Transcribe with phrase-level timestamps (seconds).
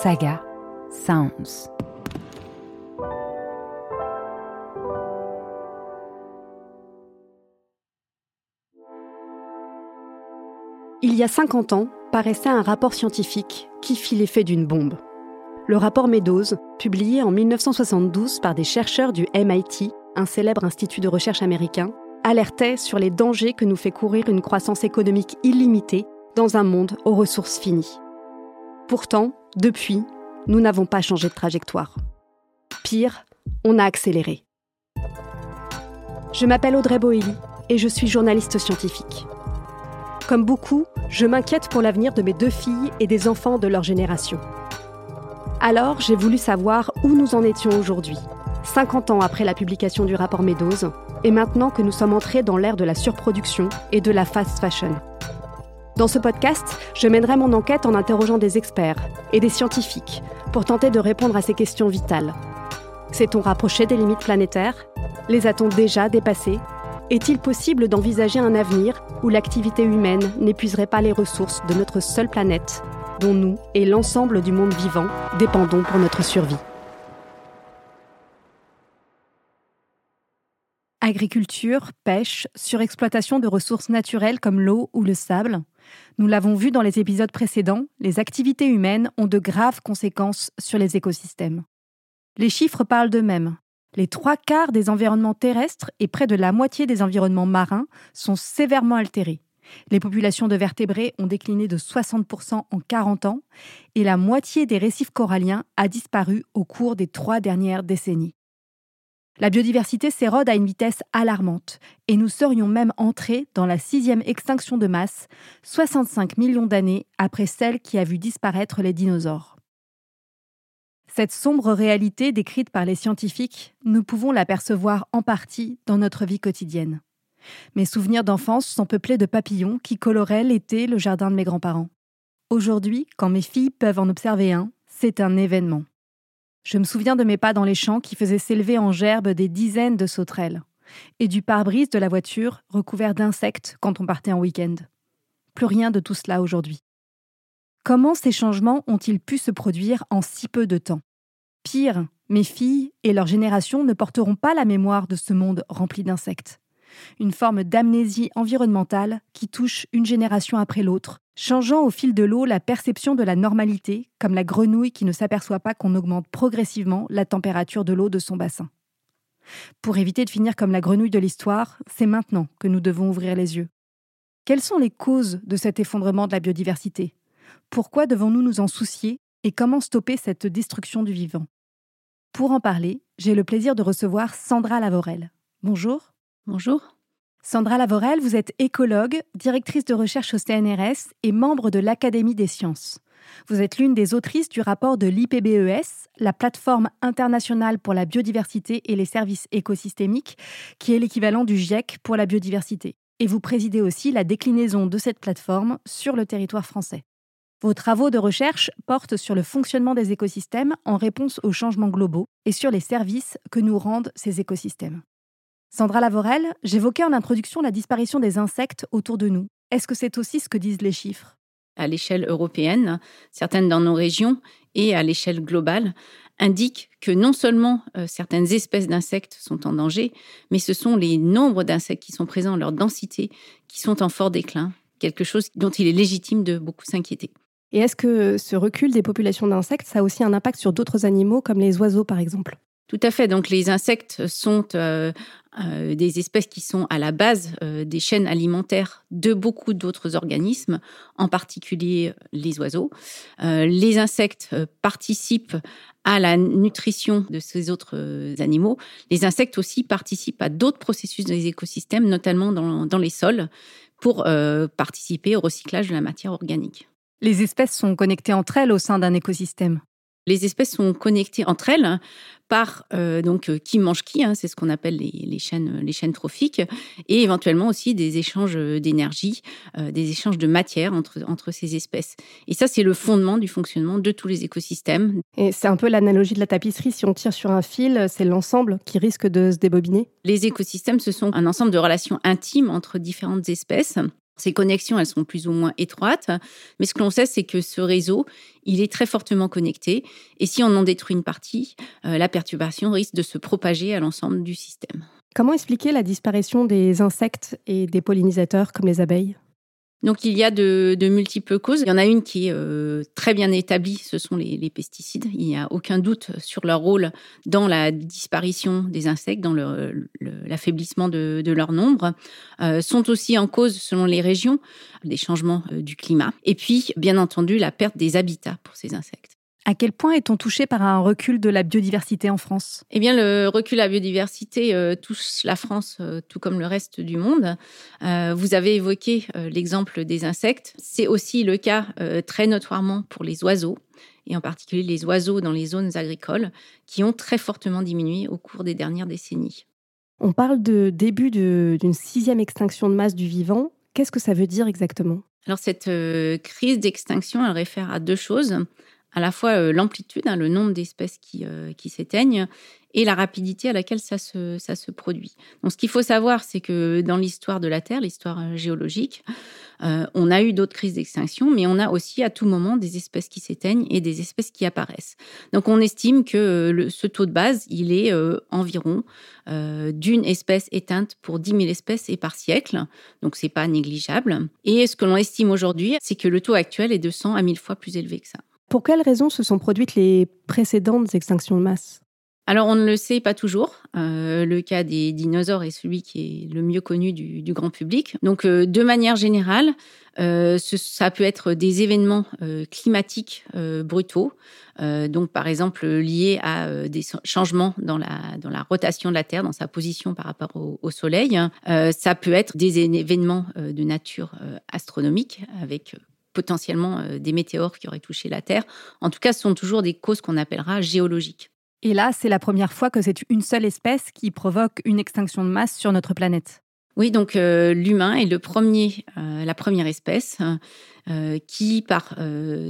[0.00, 0.42] Saga
[0.90, 1.68] Sounds.
[11.02, 14.94] Il y a 50 ans, paraissait un rapport scientifique qui fit l'effet d'une bombe.
[15.66, 21.08] Le rapport Meadows, publié en 1972 par des chercheurs du MIT, un célèbre institut de
[21.08, 21.92] recherche américain,
[22.24, 26.96] alertait sur les dangers que nous fait courir une croissance économique illimitée dans un monde
[27.04, 28.00] aux ressources finies.
[28.88, 30.02] Pourtant, depuis,
[30.46, 31.94] nous n'avons pas changé de trajectoire.
[32.84, 33.26] Pire,
[33.64, 34.44] on a accéléré.
[36.32, 37.34] Je m'appelle Audrey Boelly
[37.68, 39.26] et je suis journaliste scientifique.
[40.26, 43.82] Comme beaucoup, je m'inquiète pour l'avenir de mes deux filles et des enfants de leur
[43.82, 44.38] génération.
[45.60, 48.18] Alors, j'ai voulu savoir où nous en étions aujourd'hui,
[48.64, 50.92] 50 ans après la publication du rapport Meadows,
[51.24, 54.58] et maintenant que nous sommes entrés dans l'ère de la surproduction et de la fast
[54.60, 54.94] fashion.
[55.96, 58.96] Dans ce podcast, je mènerai mon enquête en interrogeant des experts
[59.34, 62.32] et des scientifiques pour tenter de répondre à ces questions vitales.
[63.12, 64.86] S'est-on rapproché des limites planétaires?
[65.28, 66.58] Les a-t-on déjà dépassées?
[67.10, 72.30] Est-il possible d'envisager un avenir où l'activité humaine n'épuiserait pas les ressources de notre seule
[72.30, 72.82] planète,
[73.20, 76.56] dont nous et l'ensemble du monde vivant dépendons pour notre survie?
[81.02, 85.62] Agriculture, pêche, surexploitation de ressources naturelles comme l'eau ou le sable.
[86.18, 90.78] Nous l'avons vu dans les épisodes précédents, les activités humaines ont de graves conséquences sur
[90.78, 91.64] les écosystèmes.
[92.38, 93.56] Les chiffres parlent d'eux-mêmes.
[93.94, 98.36] Les trois quarts des environnements terrestres et près de la moitié des environnements marins sont
[98.36, 99.42] sévèrement altérés.
[99.90, 103.40] Les populations de vertébrés ont décliné de 60% en 40 ans
[103.94, 108.34] et la moitié des récifs coralliens a disparu au cours des trois dernières décennies.
[109.38, 114.22] La biodiversité s'érode à une vitesse alarmante et nous serions même entrés dans la sixième
[114.26, 115.26] extinction de masse,
[115.62, 119.56] 65 millions d'années après celle qui a vu disparaître les dinosaures.
[121.14, 126.40] Cette sombre réalité décrite par les scientifiques, nous pouvons l'apercevoir en partie dans notre vie
[126.40, 127.00] quotidienne.
[127.74, 131.88] Mes souvenirs d'enfance sont peuplés de papillons qui coloraient l'été le jardin de mes grands-parents.
[132.50, 135.84] Aujourd'hui, quand mes filles peuvent en observer un, c'est un événement.
[136.64, 139.48] Je me souviens de mes pas dans les champs qui faisaient s'élever en gerbe des
[139.48, 140.62] dizaines de sauterelles,
[141.18, 144.76] et du pare-brise de la voiture recouvert d'insectes quand on partait en week-end.
[145.54, 146.80] Plus rien de tout cela aujourd'hui.
[147.84, 151.00] Comment ces changements ont-ils pu se produire en si peu de temps?
[151.64, 156.04] Pire, mes filles et leur génération ne porteront pas la mémoire de ce monde rempli
[156.04, 156.60] d'insectes.
[157.18, 162.44] Une forme d'amnésie environnementale qui touche une génération après l'autre changeant au fil de l'eau
[162.44, 167.06] la perception de la normalité, comme la grenouille qui ne s'aperçoit pas qu'on augmente progressivement
[167.10, 168.70] la température de l'eau de son bassin.
[169.80, 173.34] Pour éviter de finir comme la grenouille de l'histoire, c'est maintenant que nous devons ouvrir
[173.34, 173.68] les yeux.
[174.44, 177.14] Quelles sont les causes de cet effondrement de la biodiversité?
[177.70, 181.46] Pourquoi devons-nous nous en soucier et comment stopper cette destruction du vivant?
[182.32, 185.30] Pour en parler, j'ai le plaisir de recevoir Sandra Lavorel.
[185.62, 186.12] Bonjour.
[186.46, 186.96] Bonjour.
[187.44, 192.46] Sandra Lavorel, vous êtes écologue, directrice de recherche au CNRS et membre de l'Académie des
[192.46, 193.00] sciences.
[193.48, 198.80] Vous êtes l'une des autrices du rapport de l'IPBES, la plateforme internationale pour la biodiversité
[198.84, 200.38] et les services écosystémiques,
[200.78, 202.94] qui est l'équivalent du GIEC pour la biodiversité.
[203.18, 207.02] Et vous présidez aussi la déclinaison de cette plateforme sur le territoire français.
[207.60, 212.28] Vos travaux de recherche portent sur le fonctionnement des écosystèmes en réponse aux changements globaux
[212.44, 215.02] et sur les services que nous rendent ces écosystèmes.
[215.74, 219.46] Sandra Lavorel, j'évoquais en introduction la disparition des insectes autour de nous.
[219.70, 221.38] Est-ce que c'est aussi ce que disent les chiffres?
[221.76, 223.00] À l'échelle européenne,
[223.30, 224.36] certaines dans nos régions
[224.74, 225.94] et à l'échelle globale
[226.38, 230.12] indiquent que non seulement euh, certaines espèces d'insectes sont en danger,
[230.50, 233.30] mais ce sont les nombres d'insectes qui sont présents, leur densité,
[233.66, 237.30] qui sont en fort déclin, quelque chose dont il est légitime de beaucoup s'inquiéter.
[237.72, 241.06] Et est-ce que ce recul des populations d'insectes, ça a aussi un impact sur d'autres
[241.06, 242.58] animaux comme les oiseaux par exemple?
[242.92, 243.26] Tout à fait.
[243.26, 245.12] Donc les insectes sont euh,
[245.60, 250.16] euh, des espèces qui sont à la base euh, des chaînes alimentaires de beaucoup d'autres
[250.16, 250.80] organismes,
[251.16, 252.90] en particulier les oiseaux.
[253.40, 255.56] les insectes participent
[256.04, 258.78] à la nutrition de ces autres animaux.
[259.10, 263.48] Les insectes aussi participent à d'autres processus des écosystèmes, notamment dans les sols,
[264.00, 264.24] pour
[264.76, 266.88] participer au recyclage de la matière organique.
[267.20, 269.80] Les espèces sont connectées entre elles au sein d'un écosystème.
[270.26, 271.98] Les espèces sont connectées entre elles
[272.52, 275.92] par euh, donc euh, qui mange qui, hein, c'est ce qu'on appelle les, chaînes, les
[275.92, 276.60] chaînes trophiques,
[277.08, 279.40] et éventuellement aussi des échanges d'énergie,
[279.78, 282.14] euh, des échanges de matière entre, entre ces espèces.
[282.48, 285.22] Et ça, c'est le fondement du fonctionnement de tous les écosystèmes.
[285.38, 286.92] Et c'est un peu l'analogie de la tapisserie.
[286.92, 290.10] Si on tire sur un fil, c'est l'ensemble qui risque de se débobiner?
[290.24, 293.98] Les écosystèmes, ce sont un ensemble de relations intimes entre différentes espèces
[294.42, 296.28] Ces connexions, elles sont plus ou moins étroites,
[296.80, 298.26] mais ce que l'on sait, c'est que ce réseau,
[298.64, 300.02] il est très fortement connecté,
[300.40, 304.00] et si on en détruit une partie, euh, la perturbation risque de se propager à
[304.00, 305.04] l'ensemble du système.
[305.36, 309.36] Comment expliquer la disparition des insectes et des pollinisateurs comme les abeilles?
[310.02, 311.82] Donc il y a de, multiples causes.
[311.82, 315.26] Il y en a une qui est euh, très bien établie, ce sont les, pesticides.
[315.32, 317.12] Il n'y a aucun doute sur leur rôle
[317.46, 319.54] dans la disparition des insectes, dans
[320.20, 322.14] l'affaiblissement de, leur nombre.
[322.60, 324.58] Euh, sont aussi en cause, selon les régions,
[325.04, 326.32] des changements euh, du climat.
[326.44, 329.36] Et puis, bien entendu, la perte des habitats pour ces insectes.
[329.64, 332.82] À quel point est-on touché par un recul de la biodiversité en France?
[332.90, 336.66] Eh bien, le recul de la biodiversité euh, touche la France euh, tout comme le
[336.66, 337.56] reste du monde.
[338.02, 340.74] Euh, vous avez évoqué l'exemple des insectes.
[340.78, 341.86] C'est aussi le cas
[342.26, 343.78] très notoirement pour les oiseaux,
[344.26, 346.50] et en particulier les oiseaux dans les zones agricoles,
[346.86, 349.66] qui ont très fortement diminué au cours des dernières décennies.
[350.20, 353.72] On parle de début d'une sixième extinction de masse du vivant.
[353.94, 355.22] Qu'est-ce que ça veut dire exactement?
[355.46, 355.90] Alors cette
[356.42, 358.64] crise d'extinction, elle réfère à deux choses
[359.14, 362.46] à la fois euh, l'amplitude, hein, le nombre d'espèces qui, euh, qui s'éteignent,
[362.94, 365.34] et la rapidité à laquelle ça se, ça se produit.
[365.62, 369.24] Donc, ce qu'il faut savoir, c'est que dans l'histoire de la Terre, l'histoire euh, géologique,
[370.14, 373.28] on a eu d'autres crises d'extinction, mais on a aussi à tout moment des espèces
[373.28, 375.16] qui s'éteignent et des espèces qui apparaissent.
[375.52, 378.12] Donc, on estime que ce taux de base, il est
[378.52, 379.02] environ
[379.48, 382.84] d'une espèce éteinte pour 10 000 espèces et par siècle.
[383.22, 384.46] Donc, c'est pas négligeable.
[384.64, 387.42] Et ce que l'on estime aujourd'hui, c'est que le taux actuel est de 100 à
[387.42, 388.38] 1000 fois plus élevé que ça.
[388.72, 392.00] Pour quelles raisons se sont produites les précédentes extinctions de masse?
[392.46, 393.74] Alors, on ne le sait pas toujours.
[393.98, 398.16] Euh, le cas des dinosaures est celui qui est le mieux connu du, grand public.
[398.22, 399.74] Donc, euh, de manière générale,
[400.18, 402.24] euh, ça peut être des événements
[402.70, 403.44] climatiques
[403.84, 404.32] brutaux.
[404.78, 409.68] donc, par exemple, liés à des changements dans la, rotation de la Terre, dans sa
[409.68, 411.38] position par rapport au, au Soleil.
[411.66, 414.32] ça peut être des événements de nature
[414.72, 415.94] astronomique, avec
[416.32, 418.64] potentiellement euh, des météores qui auraient touché la Terre.
[419.00, 421.50] En tout cas, ce sont toujours des causes qu'on appellera géologiques.
[421.82, 425.44] Et là, c'est la première fois que c'est une seule espèce qui provoque une extinction
[425.44, 426.62] de masse sur notre planète.
[426.96, 430.38] Oui, donc euh, l'humain est le premier, euh, la première espèce
[431.48, 432.14] qui, par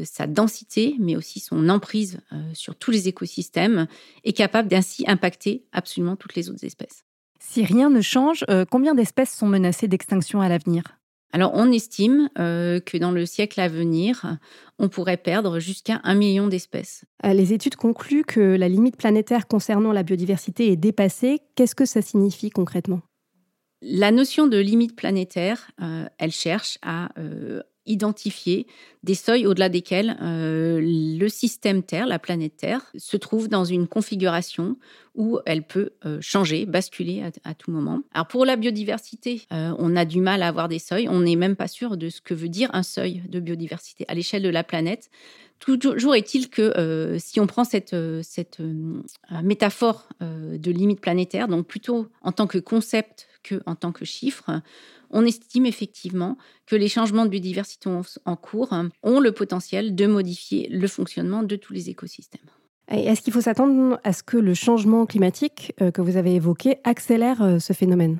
[0.04, 2.18] sa densité, mais aussi son emprise
[2.54, 3.86] sur tous les écosystèmes,
[4.24, 7.04] est capable d'ainsi impacter absolument toutes les autres espèces.
[7.40, 10.82] Si rien ne change, combien d'espèces sont menacées d'extinction à l'avenir?
[11.32, 14.36] Alors, on estime euh, que dans le siècle à venir,
[14.78, 17.06] on pourrait perdre jusqu'à un million d'espèces.
[17.24, 21.40] Euh, les études concluent que la limite planétaire concernant la biodiversité est dépassée.
[21.54, 23.00] Qu'est-ce que ça signifie concrètement?
[23.80, 27.08] La notion de limite planétaire, euh, elle cherche à
[27.86, 28.66] identifier
[29.02, 33.88] des seuils au-delà desquels euh, le système Terre, la planète Terre, se trouve dans une
[33.88, 34.76] configuration
[35.14, 38.02] où elle peut euh, changer, basculer à, tout moment.
[38.14, 41.08] Alors pour la biodiversité, euh, on a du mal à avoir des seuils.
[41.08, 44.14] On n'est même pas sûr de ce que veut dire un seuil de biodiversité à
[44.14, 45.10] l'échelle de la planète.
[45.58, 47.94] Toujours est-il que si on prend cette,
[49.44, 54.60] métaphore de limite planétaire, donc plutôt en tant que concept que en tant que chiffre,
[55.12, 56.36] on estime effectivement
[56.66, 57.88] que les changements de biodiversité
[58.24, 62.40] en cours ont le potentiel de modifier le fonctionnement de tous les écosystèmes.
[62.88, 66.76] Est-ce qu'il faut s'attendre à ce que le changement climatique euh, que vous avez évoqué
[66.84, 68.18] accélère euh, ce phénomène?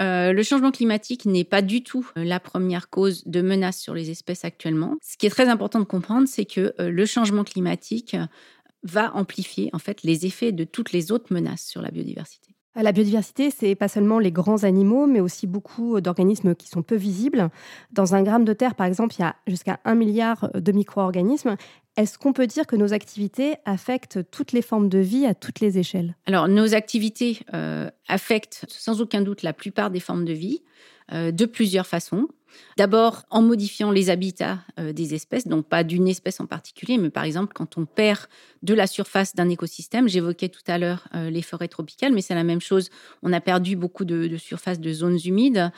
[0.00, 4.10] Euh, le changement climatique n'est pas du tout la première cause de menace sur les
[4.10, 4.96] espèces actuellement.
[5.02, 8.16] Ce qui est très important de comprendre, c'est que le changement climatique
[8.82, 12.49] va amplifier en fait les effets de toutes les autres menaces sur la biodiversité.
[12.76, 16.94] La biodiversité, c'est pas seulement les grands animaux, mais aussi beaucoup d'organismes qui sont peu
[16.94, 17.50] visibles.
[17.90, 21.56] Dans un gramme de terre, par exemple, il y a jusqu'à un milliard de micro-organismes.
[21.96, 25.58] Est-ce qu'on peut dire que nos activités affectent toutes les formes de vie à toutes
[25.58, 26.16] les échelles?
[26.26, 30.62] Alors, nos activités euh, affectent sans aucun doute la plupart des formes de vie
[31.12, 32.28] euh, de plusieurs façons.
[32.76, 37.10] D'abord en modifiant les habitats euh, des espèces, donc pas d'une espèce en particulier, mais
[37.10, 38.26] par exemple quand on perd
[38.62, 40.08] de la surface d'un écosystème.
[40.08, 42.90] J'évoquais tout à l'heure euh, les forêts tropicales, mais c'est la même chose.
[43.22, 45.70] On a perdu beaucoup de, surface de zones humides.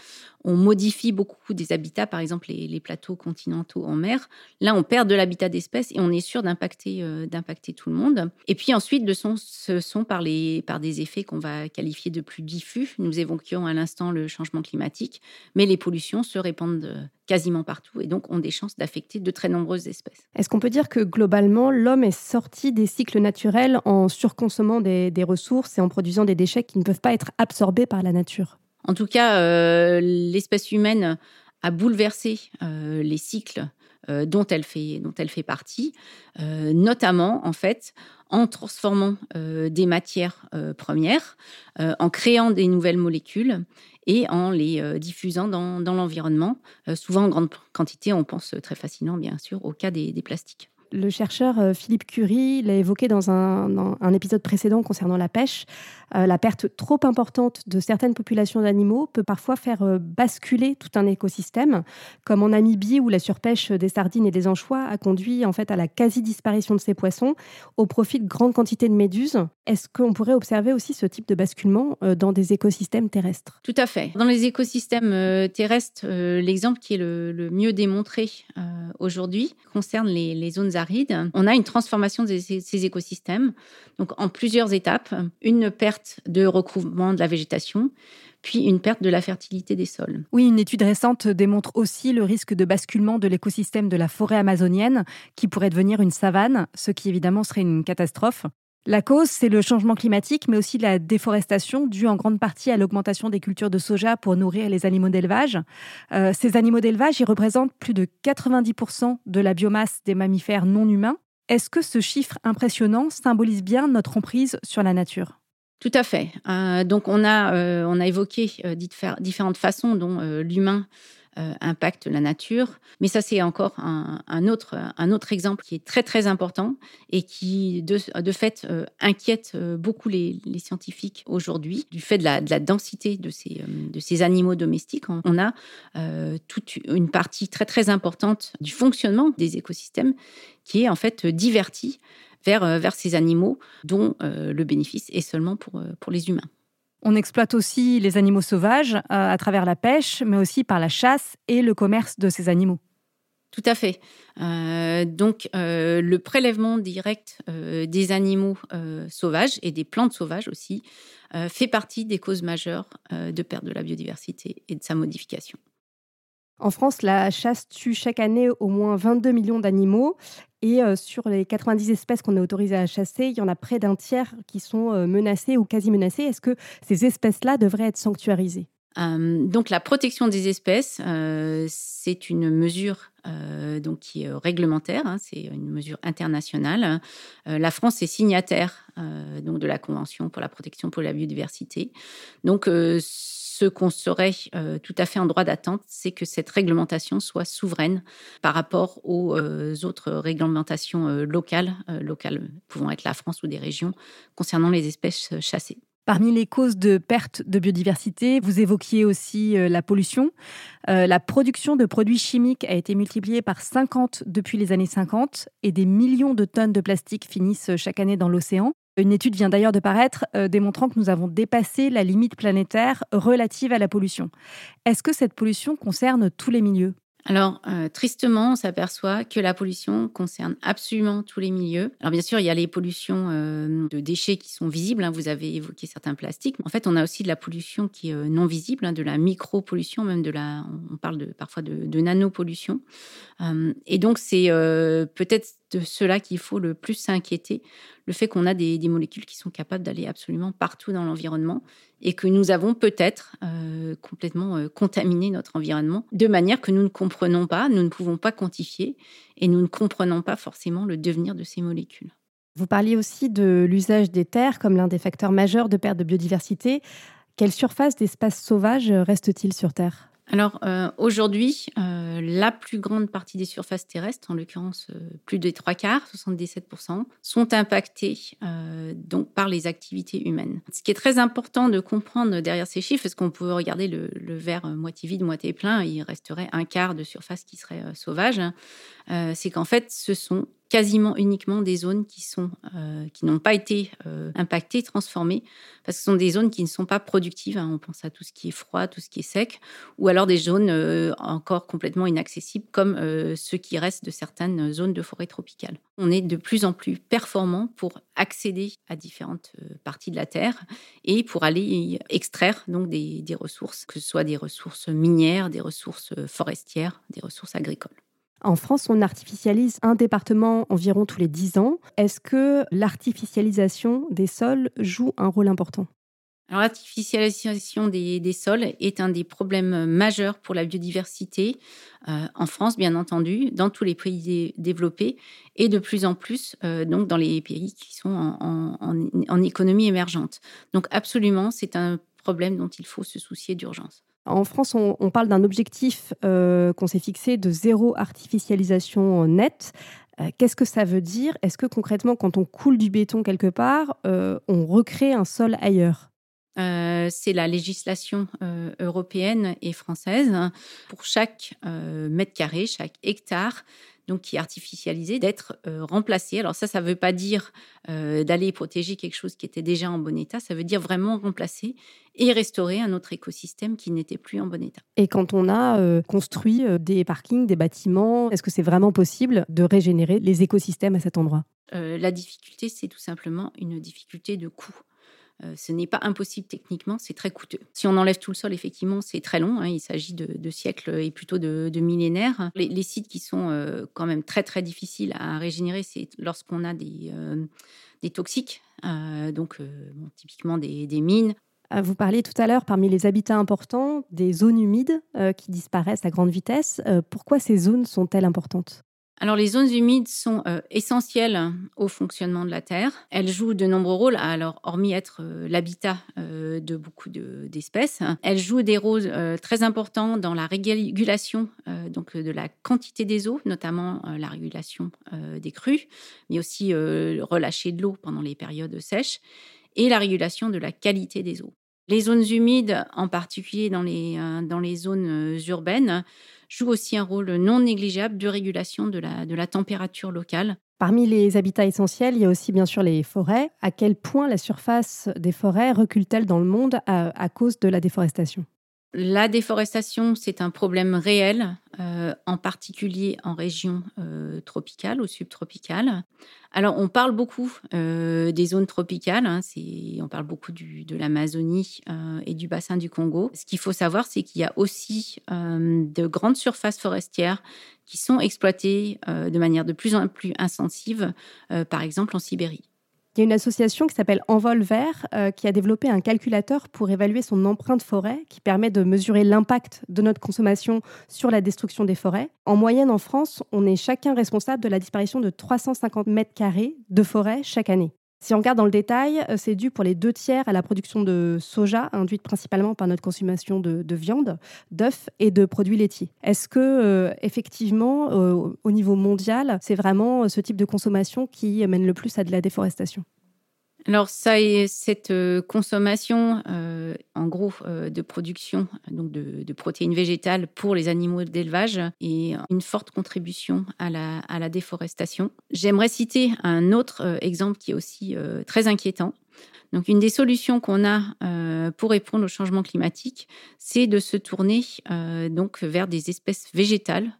[0.44, 4.28] On modifie beaucoup des habitats, par exemple les, plateaux continentaux en mer.
[4.60, 7.96] Là, on perd de l'habitat d'espèces et on est sûr d'impacter euh, d'impacter tout le
[7.96, 8.30] monde.
[8.48, 12.94] Et puis ensuite, ce sont par des effets qu'on va qualifier de plus diffus.
[12.98, 15.22] Nous évoquions à l'instant le changement climatique,
[15.54, 19.30] mais les pollutions se répandent euh, quasiment partout et donc ont des chances d'affecter de
[19.30, 20.28] très nombreuses espèces.
[20.36, 25.12] Est-ce qu'on peut dire que globalement, l'homme est sorti des cycles naturels en surconsommant des,
[25.22, 28.58] ressources et en produisant des déchets qui ne peuvent pas être absorbés par la nature?
[28.86, 31.18] En tout cas, euh, l'espèce humaine
[31.62, 33.68] a bouleversé euh, les cycles
[34.08, 35.94] dont, elle fait, dont elle fait partie,
[36.40, 37.94] notamment en fait
[38.30, 40.46] en transformant des matières
[40.76, 41.36] premières,
[41.78, 43.64] en créant des nouvelles molécules
[44.08, 46.58] et en les diffusant dans, l'environnement,
[46.96, 48.12] souvent en grande quantité.
[48.12, 50.71] On pense très facilement, bien sûr, au cas des plastiques.
[50.92, 55.64] Le chercheur euh, Philippe Curie l'a évoqué dans un, épisode précédent concernant la pêche.
[56.14, 60.90] Euh, la perte trop importante de certaines populations d'animaux peut parfois faire euh, basculer tout
[60.94, 61.82] un écosystème,
[62.24, 65.70] comme en Namibie où la surpêche des sardines et des anchois a conduit en fait
[65.70, 67.34] à la quasi-disparition de ces poissons
[67.78, 69.38] au profit de grandes quantités de méduses.
[69.66, 73.60] Est-ce qu'on pourrait observer aussi ce type de basculement dans des écosystèmes terrestres?
[73.62, 74.10] Tout à fait.
[74.16, 78.30] Dans les écosystèmes terrestres, l'exemple qui est le, mieux démontré
[78.98, 80.76] aujourd'hui concerne les, zones
[81.34, 83.52] on a une transformation de ces écosystèmes,
[83.98, 85.14] donc en plusieurs étapes.
[85.42, 87.90] Une perte de recouvrement de la végétation,
[88.42, 90.24] puis une perte de la fertilité des sols.
[90.32, 94.36] Oui, une étude récente démontre aussi le risque de basculement de l'écosystème de la forêt
[94.36, 95.04] amazonienne,
[95.36, 98.46] qui pourrait devenir une savane, ce qui évidemment serait une catastrophe.
[98.84, 102.76] La cause, c'est le changement climatique, mais aussi la déforestation due en grande partie à
[102.76, 105.56] l'augmentation des cultures de soja pour nourrir les animaux d'élevage.
[106.10, 110.88] Euh, ces animaux d'élevage, ils représentent plus de 90% de la biomasse des mammifères non
[110.88, 111.16] humains.
[111.48, 115.38] Est-ce que ce chiffre impressionnant symbolise bien notre emprise sur la nature?
[115.78, 116.30] Tout à fait.
[116.48, 120.88] Euh, donc on a, euh, on a évoqué différentes façons dont l'humain
[121.38, 121.54] euh,
[122.06, 122.68] la nature.
[123.00, 126.76] Mais ça, c'est encore un, autre, un autre exemple qui est très, très important
[127.10, 131.86] et qui, de, de fait, euh, inquiète euh, beaucoup les, scientifiques aujourd'hui.
[131.90, 135.54] Du fait de la, de la, densité de ces, de ces animaux domestiques, on a
[136.48, 140.14] toute une partie très, très importante du fonctionnement des écosystèmes
[140.64, 142.00] qui est en fait divertie
[142.44, 146.48] vers, vers ces animaux dont le bénéfice est seulement pour, pour les humains.
[147.02, 150.88] On exploite aussi les animaux sauvages euh, à travers la pêche, mais aussi par la
[150.88, 152.78] chasse et le commerce de ces animaux.
[153.50, 154.00] Tout à fait.
[154.40, 158.56] Euh, donc, euh, le prélèvement direct des animaux
[159.10, 160.82] sauvages et des plantes sauvages aussi
[161.48, 165.58] fait partie des causes majeures de perte de la biodiversité et de sa modification.
[166.58, 170.16] En France, la chasse tue chaque année au moins 22 millions d'animaux.
[170.62, 173.56] Et euh, sur les 90 espèces qu'on est autorisé à chasser, il y en a
[173.56, 176.22] près d'un tiers qui sont euh, menacées ou quasi menacées.
[176.22, 176.54] Est-ce que
[176.86, 178.68] ces espèces-là devraient être sanctuarisées?
[178.98, 181.00] Euh, donc la protection des espèces,
[181.68, 183.10] c'est une mesure
[183.80, 187.00] donc qui est réglementaire, hein, c'est une mesure internationale.
[187.46, 188.88] la France est signataire
[189.42, 191.92] donc de la Convention pour la protection pour la biodiversité.
[192.42, 192.68] Donc
[193.62, 197.44] ce qu'on serait euh, tout à fait en droit d'attente, c'est que cette réglementation soit
[197.44, 198.02] souveraine
[198.40, 203.58] par rapport aux euh, autres réglementations euh, locales, locales pouvant être la France ou des
[203.58, 203.92] régions,
[204.34, 205.78] concernant les espèces chassées.
[206.06, 210.32] Parmi les causes de perte de biodiversité, vous évoquiez aussi la pollution.
[210.88, 215.70] la production de produits chimiques a été multipliée par 50 depuis les années 50 et
[215.70, 218.72] des millions de tonnes de plastique finissent chaque année dans l'océan.
[218.98, 223.04] Une étude vient d'ailleurs de paraître euh, démontrant que nous avons dépassé la limite planétaire
[223.10, 224.30] relative à la pollution.
[224.84, 226.94] Est-ce que cette pollution concerne tous les milieux?
[227.24, 231.92] Alors, euh, tristement, on s'aperçoit que la pollution concerne absolument tous les milieux.
[232.00, 235.04] Alors, bien sûr, il y a les pollutions euh, de déchets qui sont visibles.
[235.04, 235.12] Hein.
[235.12, 236.56] vous avez évoqué certains plastiques.
[236.64, 239.16] en fait, on a aussi de la pollution qui est non visible, hein, de la
[239.18, 240.66] micro-pollution, même de la.
[240.90, 242.80] On parle de, parfois de, de nanopollution.
[243.86, 244.48] et donc, c'est
[245.14, 247.62] peut-être de cela qu'il faut le plus s'inquiéter,
[248.06, 251.62] le fait qu'on a des, molécules qui sont capables d'aller absolument partout dans l'environnement
[252.00, 256.82] et que nous avons peut-être euh, complètement euh, contaminé notre environnement de manière que nous
[256.82, 258.96] ne comprenons pas, nous ne pouvons pas quantifier
[259.36, 262.10] et nous ne comprenons pas forcément le devenir de ces molécules.
[262.56, 266.04] Vous parliez aussi de l'usage des terres comme l'un des facteurs majeurs de perte de
[266.04, 266.82] biodiversité.
[267.36, 270.11] Quelle surface d'espace sauvage reste-t-il sur Terre?
[270.32, 275.38] Alors euh, aujourd'hui, euh, la plus grande partie des surfaces terrestres, en l'occurrence euh, plus
[275.38, 278.18] de trois quarts, 77%, sont impactées
[278.94, 280.62] donc par les activités humaines.
[280.72, 284.08] Ce qui est très important de comprendre derrière ces chiffres, est-ce qu'on peut regarder le,
[284.14, 288.38] le, verre moitié vide, moitié plein, il resterait un quart de surface qui serait sauvage,
[288.38, 288.54] hein.
[289.34, 293.52] c'est qu'en fait, ce sont quasiment uniquement des zones qui sont euh, qui n'ont pas
[293.52, 295.44] été euh, impactées, transformées,
[295.84, 297.58] parce que ce sont des zones qui ne sont pas productives.
[297.58, 297.68] Hein.
[297.74, 299.60] On pense à tout ce qui est froid, tout ce qui est sec,
[299.98, 302.96] ou alors des zones euh, encore complètement inaccessibles, comme
[303.36, 305.76] ceux qui restent de certaines zones de forêt tropicale.
[305.98, 309.52] On est de plus en plus performant pour accéder à différentes
[309.84, 310.64] parties de la terre
[311.04, 315.60] et pour aller extraire donc des, des ressources, que ce soit des ressources minières, des
[315.60, 317.92] ressources forestières, des ressources agricoles.
[318.44, 321.78] En France, on artificialise un département environ tous les 10 ans.
[321.96, 325.86] Est-ce que l'artificialisation des sols joue un rôle important?
[326.50, 331.58] L'artificialisation des, sols est un des problèmes majeurs pour la biodiversité
[332.08, 335.16] euh, en France, bien entendu, dans tous les pays développés
[335.56, 340.40] et de plus en plus euh, donc dans les pays qui sont en, économie émergente.
[340.74, 344.04] Donc absolument, c'est un problème dont il faut se soucier d'urgence.
[344.24, 349.72] En France, on, parle d'un objectif euh, qu'on s'est fixé de zéro artificialisation nette.
[350.38, 351.36] Qu'est-ce que ça veut dire?
[351.42, 356.12] Est-ce que concrètement, quand on coule du béton quelque part, on recrée un sol ailleurs?
[356.58, 360.34] Euh, c'est la législation euh, européenne et française.
[360.88, 363.64] Pour chaque euh, mètre carré, chaque hectare,
[364.08, 366.40] donc qui est artificialisé, d'être remplacé.
[366.40, 367.52] Alors ça, ça ne veut pas dire
[367.88, 371.74] d'aller protéger quelque chose qui était déjà en bon état, ça veut dire vraiment remplacer
[372.14, 374.82] et restaurer un autre écosystème qui n'était plus en bon état.
[374.96, 379.62] Et quand on a construit des parkings, des bâtiments, est-ce que c'est vraiment possible de
[379.62, 381.44] régénérer les écosystèmes à cet endroit?
[381.72, 384.74] La difficulté, c'est tout simplement une difficulté de coût.
[385.44, 387.58] Euh, ce n'est pas impossible techniquement, c'est très coûteux.
[387.72, 389.58] Si on enlève tout le sol, effectivement, c'est très long.
[389.58, 392.50] Hein, il s'agit de, siècles et plutôt de, millénaires.
[392.54, 396.74] Les, sites qui sont euh, quand même très très difficiles à régénérer, c'est lorsqu'on a
[396.74, 397.44] des, euh,
[398.02, 398.62] des toxiques,
[399.32, 399.58] donc
[400.16, 401.34] typiquement des, des mines.
[401.82, 405.00] Vous parliez tout à l'heure, parmi les habitats importants, des zones humides
[405.36, 406.82] qui disparaissent à grande vitesse.
[407.10, 408.82] pourquoi ces zones sont-elles importantes?
[409.22, 412.90] Alors les zones humides sont euh, essentielles au fonctionnement de la Terre.
[413.10, 418.38] Elles jouent de nombreux rôles, alors hormis être euh, l'habitat euh, de beaucoup d'espèces, elles
[418.38, 419.08] jouent des rôles
[419.40, 421.48] très importants dans la régulation
[421.88, 425.86] donc de la quantité des eaux, notamment la régulation des crues,
[426.28, 429.20] mais aussi relâcher de l'eau pendant les périodes sèches
[429.76, 431.54] et la régulation de la qualité des eaux.
[431.92, 434.18] Les zones humides, en particulier dans les,
[434.62, 436.04] les zones urbaines,
[436.48, 440.56] joue aussi un rôle non négligeable de régulation de la, de la température locale.
[440.78, 443.50] Parmi les habitats essentiels, il y a aussi bien sûr les forêts.
[443.60, 447.78] À quel point la surface des forêts recule-t-elle dans le monde à cause de la
[447.78, 448.46] déforestation?
[448.94, 456.04] La déforestation, c'est un problème réel, euh, en particulier en région euh, tropicale ou subtropicale.
[456.52, 459.40] Alors, on parle beaucoup euh, des zones tropicales, hein,
[459.98, 461.80] on parle beaucoup de l'Amazonie
[462.26, 463.30] et du bassin du Congo.
[463.32, 467.42] Ce qu'il faut savoir, c'est qu'il y a aussi de grandes surfaces forestières
[467.86, 471.14] qui sont exploitées de manière de plus en plus intensive,
[471.70, 472.64] par exemple en Sibérie.
[473.14, 476.70] Il y a une association qui s'appelle Envol Vert euh, qui a développé un calculateur
[476.70, 481.42] pour évaluer son empreinte forêt qui permet de mesurer l'impact de notre consommation sur la
[481.42, 482.30] destruction des forêts.
[482.46, 486.74] En moyenne, en France, on est chacun responsable de la disparition de 350 mètres carrés
[486.88, 487.92] de forêt chaque année.
[488.22, 490.62] Si on regarde dans le détail, euh, c'est dû pour les deux tiers à la
[490.62, 494.38] production de soja, induite principalement par notre consommation de, viande,
[494.70, 496.08] d'œufs et de produits laitiers.
[496.22, 498.10] Est-ce que, euh, effectivement,
[498.62, 502.30] au niveau mondial, c'est vraiment ce type de consommation qui mène le plus à de
[502.30, 503.02] la déforestation?
[503.86, 504.34] Alors ça
[504.68, 510.88] cette euh, consommation, euh, en gros, euh, de production donc de, protéines végétales pour les
[510.88, 515.30] animaux d'élevage est une forte contribution à la, déforestation.
[515.50, 518.16] J'aimerais citer un autre exemple qui est aussi
[518.46, 519.12] très inquiétant.
[519.72, 521.02] Donc, une des solutions qu'on a
[521.76, 524.64] pour répondre au changement climatique, c'est de se tourner
[525.30, 527.12] donc vers des espèces végétales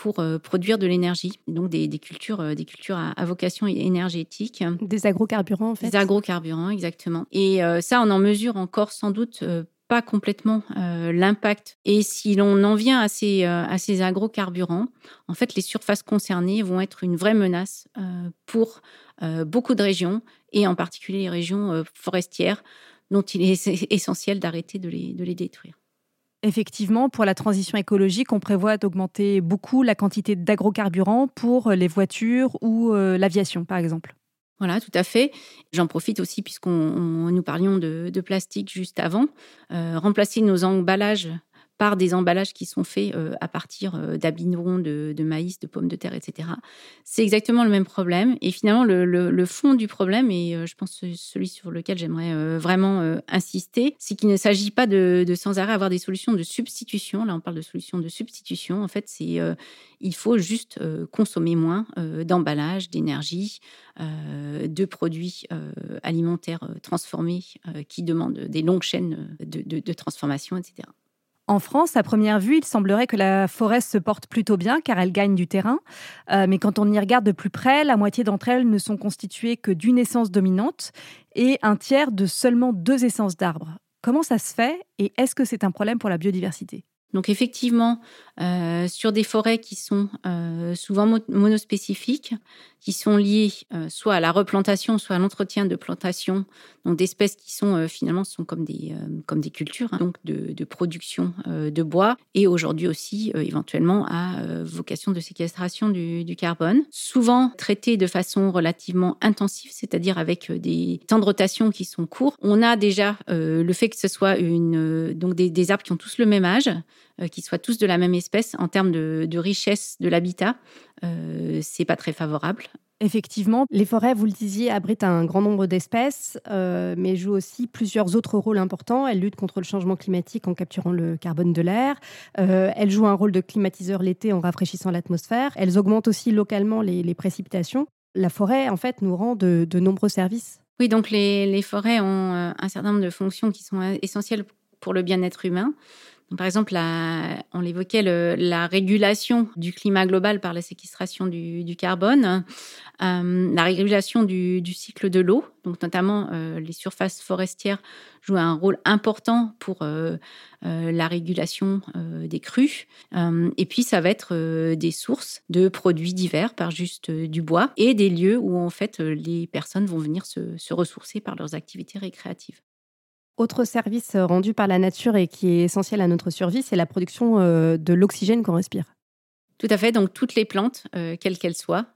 [0.00, 4.64] pour euh, produire de l'énergie, donc des, cultures, euh, des cultures à, vocation énergétique.
[4.80, 5.90] Des agrocarburants, en fait.
[5.90, 7.26] Des agrocarburants, exactement.
[7.32, 9.44] Et euh, ça, on en mesure encore sans doute
[9.88, 11.76] pas complètement l'impact.
[11.84, 14.86] Et si l'on en vient à ces, à ces agrocarburants,
[15.26, 17.88] en fait, les surfaces concernées vont être une vraie menace
[18.46, 18.82] pour
[19.46, 22.62] beaucoup de régions, et en particulier les régions forestières,
[23.10, 25.79] dont il est essentiel d'arrêter de les, de les détruire.
[26.42, 32.56] Effectivement, pour la transition écologique, on prévoit d'augmenter beaucoup la quantité d'agrocarburants pour les voitures
[32.62, 34.14] ou euh, l'aviation, par exemple.
[34.58, 35.32] Voilà, tout à fait.
[35.72, 39.26] J'en profite aussi, puisqu'on nous parlions de, plastique juste avant,
[39.72, 41.30] euh, remplacer nos emballages
[41.80, 45.96] par des emballages qui sont faits euh, à partir euh, de, maïs, de pommes de
[45.96, 46.46] terre, etc.
[47.04, 48.36] C'est exactement le même problème.
[48.42, 52.58] Et finalement, le, fond du problème, et euh, je pense celui sur lequel j'aimerais euh,
[52.60, 57.24] vraiment insister, c'est qu'il ne s'agit pas de, sans arrêt avoir des solutions de substitution.
[57.24, 58.82] Là, on parle de solutions de substitution.
[58.82, 59.40] En fait, c'est
[60.02, 60.78] il faut juste
[61.10, 63.60] consommer moins d'emballages, d'énergie,
[63.98, 65.44] de produits
[66.02, 67.42] alimentaires transformés
[67.88, 70.82] qui demandent des longues chaînes de transformation, etc.
[71.50, 75.00] En France, à première vue, il semblerait que la forêt se porte plutôt bien car
[75.00, 75.80] elle gagne du terrain.
[76.30, 78.96] Euh, mais quand on y regarde de plus près, la moitié d'entre elles ne sont
[78.96, 80.92] constituées que d'une essence dominante
[81.34, 83.78] et un tiers de seulement deux essences d'arbres.
[84.00, 86.84] Comment ça se fait et est-ce que c'est un problème pour la biodiversité?
[87.12, 88.00] Donc effectivement,
[88.40, 92.34] euh, sur des forêts qui sont euh, souvent monospécifiques,
[92.80, 96.46] qui sont liées euh, soit à la replantation, soit à l'entretien de plantations,
[96.86, 98.94] donc d'espèces qui sont finalement sont comme des
[99.26, 105.12] comme des cultures, hein, donc de, production de bois, et aujourd'hui aussi éventuellement à vocation
[105.12, 106.84] de séquestration du, carbone.
[106.90, 112.36] Souvent traitées de façon relativement intensive, c'est-à-dire avec des temps de rotation qui sont courts.
[112.40, 116.16] On a déjà le fait que ce soit une donc des arbres qui ont tous
[116.16, 116.70] le même âge.
[117.20, 120.56] Euh, qui soient tous de la même espèce en termes de, richesse de l'habitat,
[121.04, 122.64] euh, c'est pas très favorable.
[123.00, 127.66] Effectivement, les forêts, vous le disiez, abritent un grand nombre d'espèces, euh, mais jouent aussi
[127.66, 129.06] plusieurs autres rôles importants.
[129.06, 131.96] Elles luttent contre le changement climatique en capturant le carbone de l'air.
[132.38, 135.52] Euh, elles jouent un rôle de climatiseur l'été en rafraîchissant l'atmosphère.
[135.56, 137.86] Elles augmentent aussi localement les, précipitations.
[138.14, 140.60] La forêt, en fait, nous rend de, nombreux services.
[140.78, 144.44] Oui, donc les, les, forêts ont un certain nombre de fonctions qui sont essentielles
[144.80, 145.74] pour le bien-être humain.
[146.36, 146.76] Par exemple,
[147.52, 152.44] on l'évoquait, la régulation du climat global par la séquestration du, carbone,
[153.02, 157.82] euh, la régulation du, cycle de l'eau, donc notamment euh, les surfaces forestières
[158.22, 160.18] jouent un rôle important pour euh,
[160.62, 162.86] la régulation des crues.
[163.56, 167.94] et puis, ça va être des sources de produits divers par juste du bois et
[167.94, 172.60] des lieux où en fait les personnes vont venir se ressourcer par leurs activités récréatives.
[173.36, 176.76] Autre service euh, rendu par la nature et qui est essentiel à notre survie, c'est
[176.76, 178.84] la production euh, de l'oxygène qu'on respire.
[179.58, 179.92] Tout à fait.
[179.92, 181.86] Donc, toutes les plantes, euh, quelles qu'elles soient,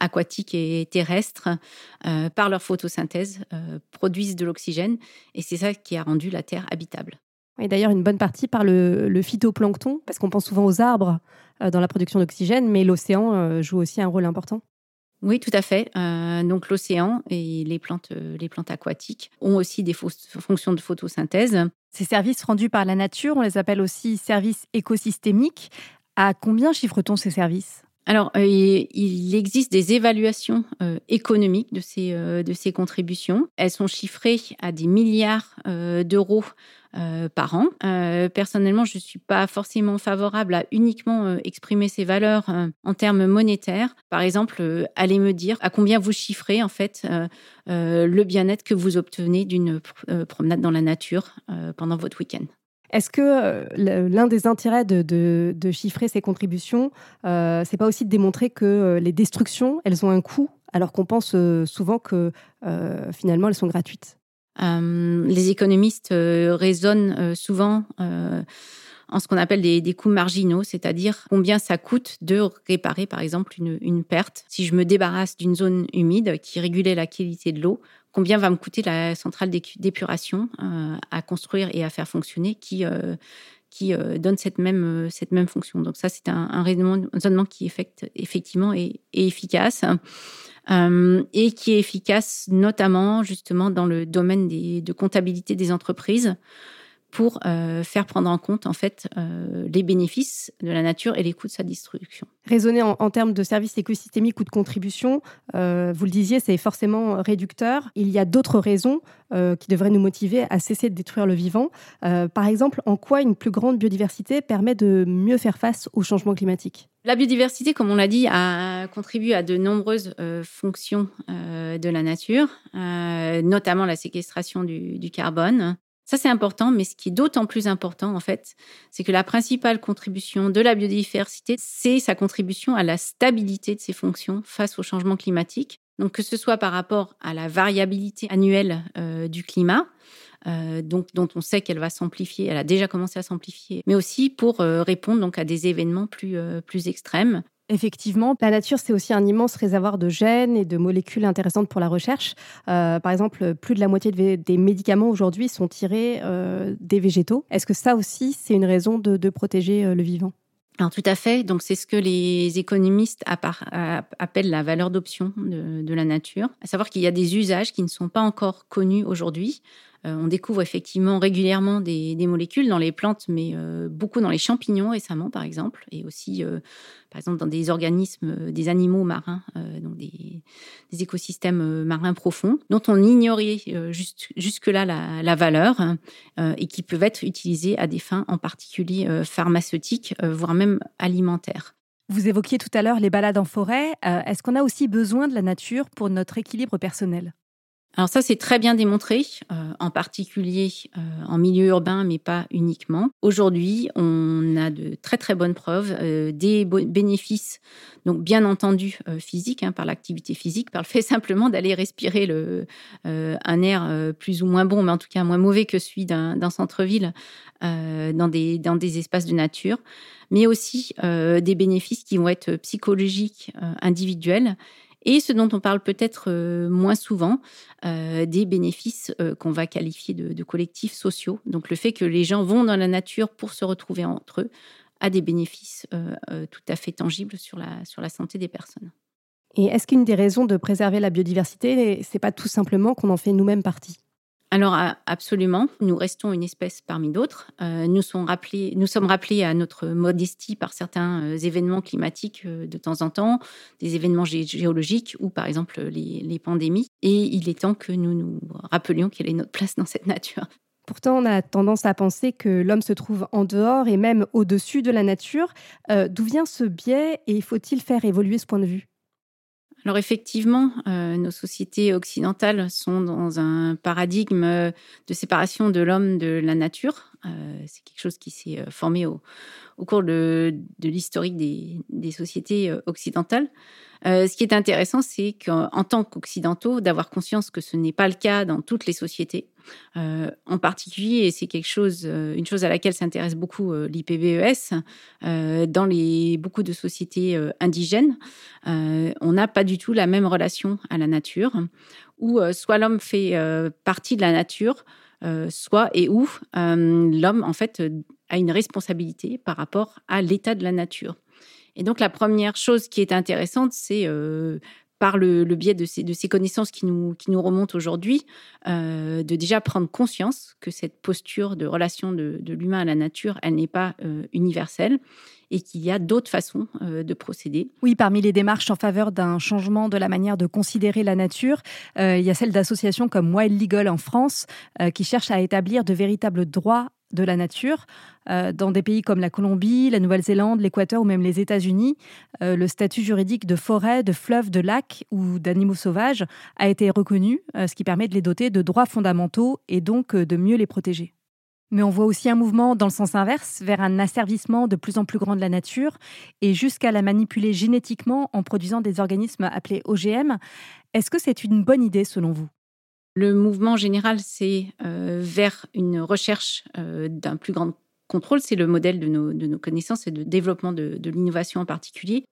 [0.00, 1.48] aquatiques et terrestres,
[2.34, 3.44] par leur photosynthèse,
[3.90, 4.96] produisent de l'oxygène.
[5.34, 7.18] Et c'est ça qui a rendu la Terre habitable.
[7.60, 11.20] Et d'ailleurs, une bonne partie par le, phytoplancton, parce qu'on pense souvent aux arbres
[11.60, 14.62] dans la production d'oxygène, mais l'océan joue aussi un rôle important.
[15.24, 15.90] Oui, tout à fait.
[15.96, 20.80] Euh, donc l'océan et les plantes, euh, les plantes aquatiques ont aussi des fonctions de
[20.80, 21.58] photosynthèse.
[21.90, 25.70] Ces services rendus par la nature, on les appelle aussi services écosystémiques.
[26.16, 27.83] À combien chiffre-t-on ces services?
[28.06, 30.64] Alors, euh, il existe des évaluations
[31.08, 33.48] économiques de ces, de ces contributions.
[33.56, 36.44] Elles sont chiffrées à des milliards d'euros
[36.96, 37.66] euh, par an.
[37.82, 42.44] Euh, personnellement, je ne suis pas forcément favorable à uniquement euh, exprimer ces valeurs
[42.84, 43.96] en termes monétaires.
[44.10, 47.04] Par exemple, allez me dire à combien vous chiffrez en fait
[47.66, 49.80] le bien-être que vous obtenez d'une
[50.28, 51.34] promenade dans la nature
[51.76, 52.44] pendant votre week-end.
[52.94, 56.90] Est-ce que l'un des intérêts de, chiffrer ces contributions,
[57.24, 61.36] c'est pas aussi de démontrer que les destructions, elles ont un coût, alors qu'on pense
[61.66, 62.32] souvent que
[63.12, 64.16] finalement elles sont gratuites?
[64.62, 67.84] Euh, les économistes euh, raisonnent euh, souvent
[69.08, 73.54] en ce qu'on appelle des, coûts marginaux, c'est-à-dire combien ça coûte de réparer par exemple
[73.58, 74.44] une, perte.
[74.48, 77.80] Si je me débarrasse d'une zone humide qui régulait la qualité de l'eau,
[78.14, 80.48] combien va me coûter la centrale d'épuration
[81.10, 82.84] à construire et à faire fonctionner qui,
[83.70, 85.80] qui donne cette même, cette même fonction.
[85.80, 87.70] Donc ça, c'est un, raisonnement qui
[88.14, 89.84] effectivement est efficace.
[90.70, 96.36] Euh, et qui est efficace notamment justement dans le domaine de comptabilité des entreprises
[97.14, 101.22] pour euh, faire prendre en compte en fait euh, les bénéfices de la nature et
[101.22, 102.26] les coûts de sa destruction.
[102.44, 105.22] Raisonner en, termes de services écosystémiques ou de contribution,
[105.54, 107.90] euh, vous le disiez, c'est forcément réducteur.
[107.94, 109.00] Il y a d'autres raisons
[109.58, 111.70] qui devraient nous motiver à cesser de détruire le vivant.
[112.00, 116.36] par exemple, en quoi une plus grande biodiversité permet de mieux faire face au changement
[116.36, 116.88] climatique?
[117.04, 122.48] La biodiversité, comme on l'a dit, a contribué à de nombreuses fonctions de la nature,
[122.74, 125.76] notamment la séquestration du carbone.
[126.04, 128.56] Ça, c'est important, mais ce qui est d'autant plus important, en fait,
[128.90, 133.80] c'est que la principale contribution de la biodiversité, c'est sa contribution à la stabilité de
[133.80, 135.80] ses fonctions face au changement climatique.
[135.98, 139.86] Donc, que ce soit par rapport à la variabilité annuelle euh, du climat,
[140.46, 144.28] euh, dont on sait qu'elle va s'amplifier, elle a déjà commencé à s'amplifier, mais aussi
[144.28, 146.36] pour euh, répondre donc à des événements plus,
[146.66, 147.42] plus extrêmes.
[147.70, 151.80] Effectivement, la nature, c'est aussi un immense réservoir de gènes et de molécules intéressantes pour
[151.80, 152.34] la recherche.
[152.68, 157.46] Euh, par exemple, plus de la moitié des médicaments aujourd'hui sont tirés euh, des végétaux.
[157.50, 160.32] Est-ce que ça aussi, c'est une raison de, protéger euh, le vivant?
[160.78, 161.42] Alors tout à fait.
[161.42, 166.48] Donc c'est ce que les économistes appellent la valeur d'option de, la nature.
[166.60, 169.62] À savoir qu'il y a des usages qui ne sont pas encore connus aujourd'hui.
[170.06, 174.38] Euh, on découvre effectivement régulièrement des, molécules dans les plantes, mais euh, beaucoup dans les
[174.38, 176.60] champignons récemment, par exemple, et aussi, euh,
[177.10, 179.42] par exemple, dans des organismes, des animaux marins,
[179.80, 180.42] donc des,
[180.92, 183.58] écosystèmes marins profonds, dont on ignorait
[184.36, 185.76] jusque-là la, valeur
[186.38, 191.74] et qui peuvent être utilisés à des fins en particulier pharmaceutiques, voire même alimentaires.
[192.08, 193.94] Vous évoquiez tout à l'heure les balades en forêt.
[194.02, 197.34] Est-ce qu'on a aussi besoin de la nature pour notre équilibre personnel?
[197.96, 202.46] Alors ça, c'est très bien démontré, euh, en particulier euh, en milieu urbain, mais pas
[202.50, 203.10] uniquement.
[203.22, 207.60] Aujourd'hui, on a de très très bonnes preuves euh, des bénéfices,
[208.04, 212.28] donc bien entendu physiques, hein, par l'activité physique, par le fait simplement d'aller respirer
[213.04, 216.50] un air plus ou moins bon, mais en tout cas moins mauvais que celui d'un
[216.50, 217.12] centre-ville,
[217.62, 219.78] dans des espaces de nature,
[220.30, 224.56] mais aussi des bénéfices qui vont être psychologiques, individuels
[225.04, 227.40] et ce dont on parle peut-être euh, moins souvent,
[227.84, 231.40] euh, des bénéfices euh, qu'on va qualifier de, collectifs sociaux.
[231.46, 234.50] Donc le fait que les gens vont dans la nature pour se retrouver entre eux
[235.00, 235.86] a des bénéfices
[236.50, 238.90] tout à fait tangibles sur la, sur la santé des personnes.
[239.56, 243.16] Et est-ce qu'une des raisons de préserver la biodiversité, c'est pas tout simplement qu'on en
[243.16, 243.98] fait nous-mêmes partie?
[244.54, 247.50] Alors absolument, nous restons une espèce parmi d'autres.
[247.60, 252.44] Euh, nous, sommes rappelés, nous sommes rappelés à notre modestie par certains euh, événements climatiques
[252.46, 253.40] euh, de temps en temps,
[253.80, 256.86] des événements géologiques ou par exemple les, pandémies.
[257.02, 258.38] Et il est temps que nous nous
[258.70, 260.46] rappelions quelle est notre place dans cette nature.
[260.86, 264.82] Pourtant, on a tendance à penser que l'homme se trouve en dehors et même au-dessus
[264.82, 265.52] de la nature.
[265.88, 268.86] D'où vient ce biais et faut-il faire évoluer ce point de vue?
[269.84, 276.40] Alors effectivement, euh, nos sociétés occidentales sont dans un paradigme de séparation de l'homme de
[276.42, 277.13] la nature.
[277.26, 279.20] Euh, c'est quelque chose qui s'est euh, formé au,
[279.86, 283.48] cours de, l'historique des, sociétés occidentales.
[284.06, 288.06] Euh, ce qui est intéressant, c'est qu'en tant qu'occidentaux, d'avoir conscience que ce n'est pas
[288.06, 289.48] le cas dans toutes les sociétés.
[289.94, 294.74] En particulier, et c'est quelque chose, une chose à laquelle s'intéresse beaucoup l'IPBES,
[295.22, 298.18] dans les, beaucoup de sociétés indigènes,
[298.66, 301.52] on n'a pas du tout la même relation à la nature,
[302.18, 303.32] où soit l'homme fait
[303.84, 304.84] partie de la nature,
[305.48, 307.82] soit et où l'homme, en fait,
[308.28, 311.16] a une responsabilité par rapport à l'état de la nature.
[311.76, 314.58] Et donc la première chose qui est intéressante, c'est euh,
[314.98, 318.24] par le, biais de ces, de ces, connaissances qui nous, qui nous remontent aujourd'hui,
[318.66, 323.38] euh, de déjà prendre conscience que cette posture de relation de, l'humain à la nature,
[323.42, 324.98] elle n'est pas euh, universelle
[325.50, 327.70] et qu'il y a d'autres façons de procéder.
[327.82, 331.58] Oui, parmi les démarches en faveur d'un changement de la manière de considérer la nature,
[331.96, 334.46] il y a celle d'associations comme Wild Legal en France,
[334.94, 337.86] qui cherchent à établir de véritables droits de la nature.
[338.30, 341.96] Euh, dans des pays comme la Colombie, la Nouvelle-Zélande, l'Équateur ou même les États-Unis,
[342.42, 346.24] euh, le statut juridique de forêt, de fleuve, de lac ou d'animaux sauvages
[346.56, 350.16] a été reconnu, euh, ce qui permet de les doter de droits fondamentaux et donc
[350.16, 351.14] de mieux les protéger.
[351.70, 354.96] Mais on voit aussi un mouvement dans le sens inverse, vers un asservissement de plus
[354.96, 355.96] en plus grand de la nature
[356.40, 360.36] et jusqu'à la manipuler génétiquement en produisant des organismes appelés OGM.
[360.92, 362.48] Est-ce que c'est une bonne idée selon vous?
[363.14, 367.72] Le mouvement général, c'est euh, vers une recherche euh, d'un plus grand
[368.08, 368.40] contrôle.
[368.40, 372.24] C'est le modèle de nos, connaissances et de développement de, l'innovation en particulier.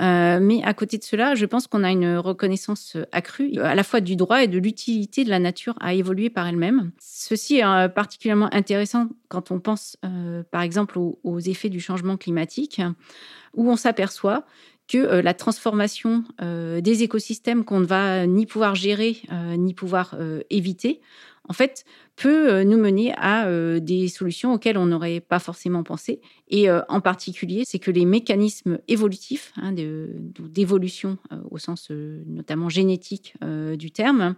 [0.00, 3.82] Euh, mais à côté de cela, je pense qu'on a une reconnaissance accrue à la
[3.82, 6.92] fois du droit et de l'utilité de la nature à évoluer par elle-même.
[7.00, 9.96] Ceci est particulièrement intéressant quand on pense,
[10.50, 12.80] par exemple, aux effets du changement climatique,
[13.54, 14.44] où on s'aperçoit
[14.88, 19.74] que euh, la transformation euh, des écosystèmes qu'on ne va ni pouvoir gérer euh, ni
[19.74, 20.16] pouvoir
[20.50, 21.00] éviter,
[21.48, 21.84] en fait,
[22.16, 23.48] peut nous mener à
[23.80, 26.20] des solutions auxquelles on n'aurait pas forcément pensé.
[26.48, 31.16] Et en particulier, c'est que les mécanismes évolutifs, hein, d'évolution
[31.50, 33.34] au sens notamment génétique
[33.78, 34.34] du terme,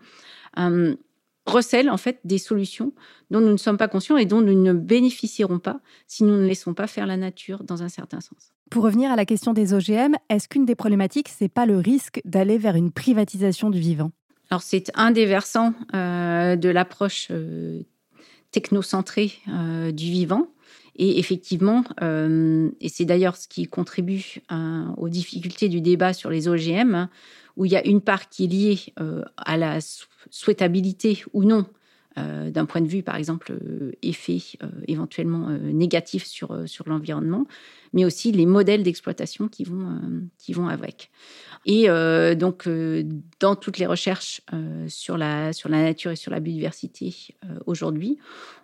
[1.46, 2.92] recèlent en fait des solutions
[3.30, 6.46] dont nous ne sommes pas conscients et dont nous ne bénéficierons pas si nous ne
[6.46, 8.52] laissons pas faire la nature dans un certain sens.
[8.70, 12.20] Pour revenir à la question des OGM, est-ce qu'une des problématiques, c'est pas le risque
[12.24, 14.12] d'aller vers une privatisation du vivant?
[14.50, 17.82] Alors c'est un des versants euh, de l'approche euh,
[18.50, 20.48] technocentrée euh, du vivant.
[20.96, 24.42] Et effectivement, et c'est d'ailleurs ce qui contribue
[24.98, 27.08] aux difficultés du débat sur les OGM,
[27.56, 28.80] où il y a une part qui est liée
[29.38, 29.80] à la
[30.30, 31.66] souhaitabilité ou non
[32.18, 37.46] euh, d'un point de vue, par exemple, euh, effet euh, éventuellement négatif sur, sur l'environnement,
[37.92, 40.00] mais aussi les modèles d'exploitation qui, vont
[40.38, 41.10] qui vont avec.
[41.66, 41.88] Et
[42.36, 42.66] donc,
[43.38, 44.40] dans toutes les recherches
[44.88, 47.34] sur, la, sur la nature et sur la biodiversité
[47.66, 48.16] aujourd'hui,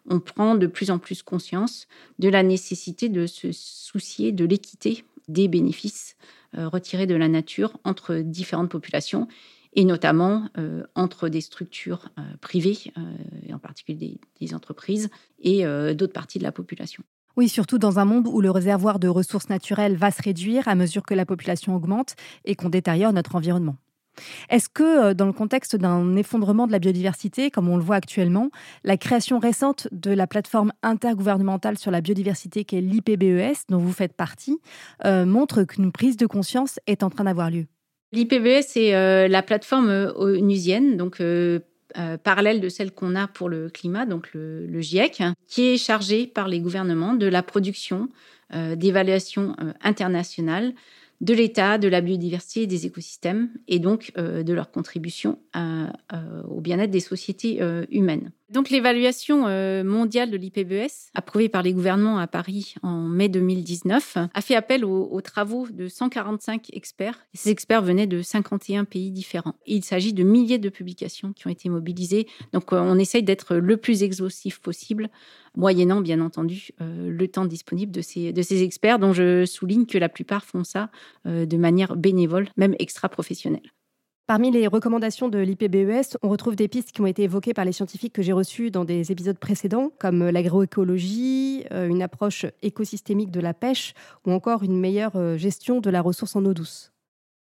[0.08, 1.88] on prend de plus en plus conscience
[2.18, 6.16] de la nécessité de se soucier de l'équité des bénéfices
[6.54, 9.28] retirés de la nature entre différentes populations
[9.76, 13.02] et notamment euh, entre des structures euh, privées, euh,
[13.46, 17.04] et en particulier des, entreprises, et d'autres parties de la population.
[17.36, 20.74] Oui, surtout dans un monde où le réservoir de ressources naturelles va se réduire à
[20.74, 22.14] mesure que la population augmente
[22.46, 23.76] et qu'on détériore notre environnement.
[24.48, 28.50] Est-ce que, dans le contexte d'un effondrement de la biodiversité, comme on le voit actuellement,
[28.82, 34.14] la création récente de la plateforme intergouvernementale sur la biodiversité qu'est l'IPBES, dont vous faites
[34.14, 34.58] partie,
[35.04, 37.66] montre qu'une prise de conscience est en train d'avoir lieu?
[38.16, 41.60] L'IPBES, c'est euh, la plateforme euh, onusienne, donc euh,
[42.24, 46.48] parallèle de celle qu'on a pour le climat, donc le, GIEC, qui est chargé par
[46.48, 48.08] les gouvernements de la production
[48.52, 50.74] d'évaluations internationales
[51.22, 56.90] de l'état, de la biodiversité et des écosystèmes, et donc de leur contribution au bien-être
[56.90, 58.30] des sociétés humaines.
[58.48, 64.18] Donc l'évaluation euh, mondiale de l'IPBES, approuvée par les gouvernements à Paris en mai 2019,
[64.32, 67.26] a fait appel aux, travaux de 145 experts.
[67.34, 69.56] ces experts venaient de 51 pays différents.
[69.66, 72.28] il s'agit de milliers de publications qui ont été mobilisées.
[72.52, 75.10] Donc euh, on essaye d'être le plus exhaustif possible,
[75.56, 79.86] moyennant bien entendu euh, le temps disponible de ces, de ces experts, dont je souligne
[79.86, 80.90] que la plupart font ça
[81.24, 83.72] de manière bénévole, même extra-professionnelle.
[84.26, 87.70] Parmi les recommandations de l'IPBES, on retrouve des pistes qui ont été évoquées par les
[87.70, 93.38] scientifiques que j'ai reçus dans des épisodes précédents, comme l'agroécologie, euh, une approche écosystémique de
[93.38, 93.94] la pêche
[94.26, 96.90] ou encore une meilleure euh, gestion de la ressource en eau douce.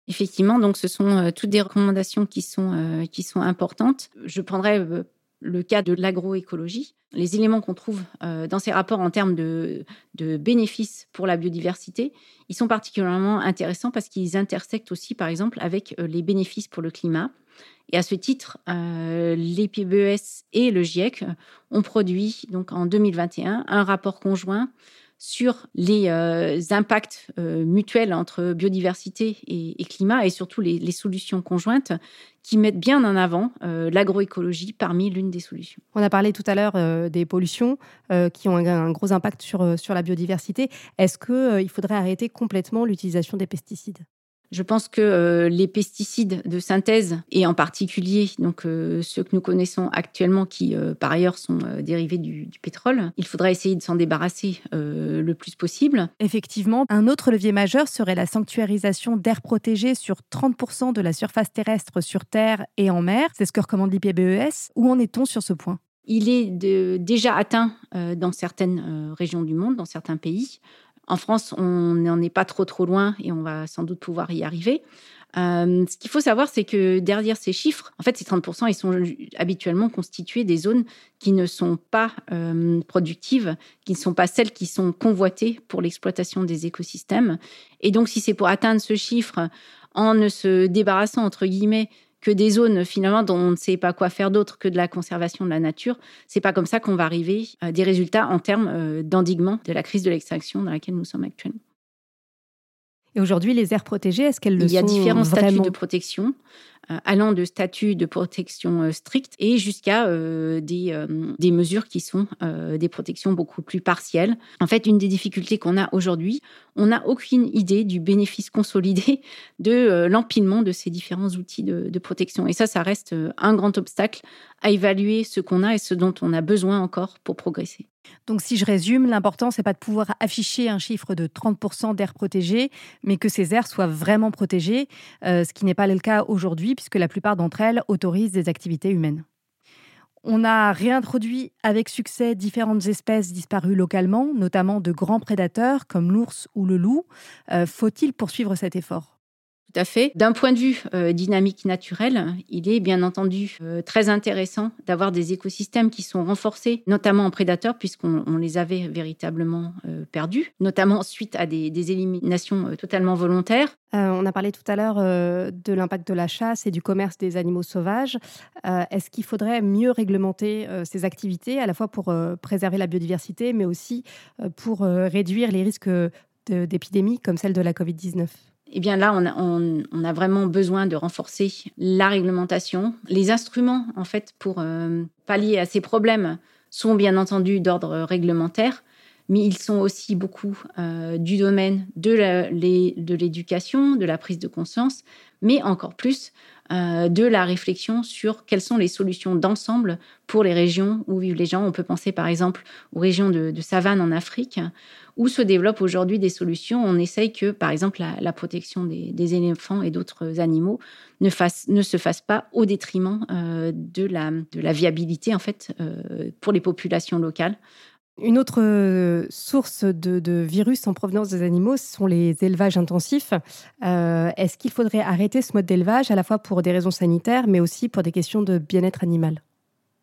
[0.07, 4.11] Effectivement, donc ce sont euh, toutes des recommandations qui sont, qui sont importantes.
[4.27, 4.85] Je prendrai
[5.47, 6.95] le cas de l'agroécologie.
[7.13, 9.85] Les éléments qu'on trouve euh, dans ces rapports en termes de,
[10.19, 12.13] bénéfices pour la biodiversité,
[12.49, 16.83] ils sont particulièrement intéressants parce qu'ils intersectent aussi, par exemple, avec euh, les bénéfices pour
[16.83, 17.31] le climat.
[17.93, 21.25] Et à ce titre, euh, l'EPBES et le GIEC
[21.71, 24.69] ont produit donc en 2021 un rapport conjoint
[25.19, 31.93] sur les euh, impacts euh, mutuels entre biodiversité et, climat et surtout les, solutions conjointes
[32.43, 35.83] qui mettent bien en avant euh, l'agroécologie parmi l'une des solutions.
[35.95, 37.79] On a parlé tout à l'heure des pollutions
[38.33, 40.71] qui ont un, gros impact sur, sur la biodiversité.
[40.99, 43.99] Est-ce qu'il faudrait arrêter complètement l'utilisation des pesticides?
[44.51, 49.31] Je pense que euh, les pesticides de synthèse, et en particulier donc euh, ceux que
[49.33, 53.83] nous connaissons actuellement, qui euh, par ailleurs sont dérivés du, pétrole, il faudra essayer de
[53.83, 56.09] s'en débarrasser le plus possible.
[56.21, 61.53] Effectivement, un autre levier majeur serait la sanctuarisation d'aires protégées sur 30% de la surface
[61.53, 63.29] terrestre sur Terre et en mer.
[63.37, 64.71] C'est ce que recommande l'IPBES.
[64.75, 65.79] Où en est-on sur ce point?
[66.07, 66.51] Il est
[66.99, 70.61] déjà atteint dans certaines régions du monde, dans certains pays.
[71.07, 74.31] En France, on n'en est pas trop trop loin et on va sans doute pouvoir
[74.31, 74.83] y arriver.
[75.37, 78.75] Euh, ce qu'il faut savoir, c'est que derrière ces chiffres, en fait, ces 30%, ils
[78.75, 78.99] sont
[79.37, 80.85] habituellement constitués des zones
[81.19, 85.83] qui ne sont pas euh, productives, qui ne sont pas celles qui sont convoitées pour
[85.83, 87.39] l'exploitation des écosystèmes.
[87.81, 89.51] Et donc, si c'est pour atteindre ce chiffre
[89.95, 91.91] en ne se débarrassant, entre guillemets,
[92.27, 94.89] que des zones finalement dont on ne sait pas quoi faire d'autre que de la
[94.89, 95.97] conservation de la nature.
[96.27, 99.73] C'est pas comme ça qu'on va arriver à des résultats en termes euh, d'endiguement de
[99.73, 101.61] la crise de l'extraction dans laquelle nous sommes actuellement.
[103.17, 105.71] Et aujourd'hui, les aires protégées, est-ce qu'elles le sont Il y a différents statuts de
[105.71, 106.35] protection.
[106.89, 110.97] Euh, allant de statuts de protection euh, stricte et jusqu'à euh, des,
[111.37, 112.29] des, mesures qui sont
[112.79, 114.37] des protections beaucoup plus partielles.
[114.61, 116.43] En fait, une des difficultés qu'on a aujourd'hui,
[116.77, 119.21] on n'a aucune idée du bénéfice consolidé
[119.59, 122.47] de l'empilement de ces différents outils de, de, protection.
[122.47, 124.23] Et ça, ça reste un grand obstacle
[124.63, 127.87] à évaluer ce qu'on a et ce dont on a besoin encore pour progresser.
[128.27, 132.15] Donc si je résume, l'important, c'est pas de pouvoir afficher un chiffre de 30% d'aires
[132.15, 132.71] protégées,
[133.03, 134.89] mais que ces aires soient vraiment protégées,
[135.23, 138.91] ce qui n'est pas le cas aujourd'hui puisque la plupart d'entre elles autorisent des activités
[138.91, 139.25] humaines.
[140.29, 146.49] On a réintroduit avec succès différentes espèces disparues localement, notamment de grands prédateurs comme l'ours
[146.57, 147.07] ou le loup.
[147.53, 149.16] Euh, faut-il poursuivre cet effort?
[150.15, 155.13] D'un point de vue euh, dynamique naturelle, il est bien entendu euh, très intéressant d'avoir
[155.13, 161.03] des écosystèmes qui sont renforcés, notamment en prédateurs, puisqu'on les avait véritablement euh, perdus, notamment
[161.17, 163.77] suite à des, éliminations totalement volontaires.
[163.93, 167.37] on a parlé tout à l'heure de l'impact de la chasse et du commerce des
[167.37, 168.19] animaux sauvages.
[168.65, 172.13] Est-ce qu'il faudrait mieux réglementer ces activités, à la fois pour
[172.43, 174.03] préserver la biodiversité, mais aussi
[174.57, 175.91] pour réduire les risques
[176.49, 178.27] d'épidémies comme celle de la Covid-19
[178.73, 182.95] eh bien là, on a, vraiment besoin de renforcer la réglementation.
[183.09, 186.39] Les instruments, en fait, pour euh, pallier à ces problèmes
[186.71, 188.83] sont bien entendu d'ordre réglementaire,
[189.29, 195.05] mais ils sont aussi beaucoup euh, du domaine de l'éducation, de la prise de conscience,
[195.43, 196.33] mais encore plus
[196.73, 201.37] euh, de la réflexion sur quelles sont les solutions d'ensemble pour les régions où vivent
[201.37, 201.65] les gens.
[201.65, 204.59] On peut penser par exemple aux régions de, savane en Afrique,
[205.17, 206.85] où se développent aujourd'hui des solutions.
[206.85, 210.79] On essaye que, par exemple, la, protection des, éléphants et d'autres animaux
[211.21, 211.31] ne,
[211.73, 216.31] ne, se fasse pas au détriment euh, de, la, de, la, viabilité en fait euh,
[216.41, 217.57] pour les populations locales.
[218.19, 223.35] Une autre euh, source de, virus en provenance des animaux, ce sont les élevages intensifs.
[223.85, 227.47] Euh, est-ce qu'il faudrait arrêter ce mode d'élevage à la fois pour des raisons sanitaires,
[227.47, 229.43] mais aussi pour des questions de bien-être animal?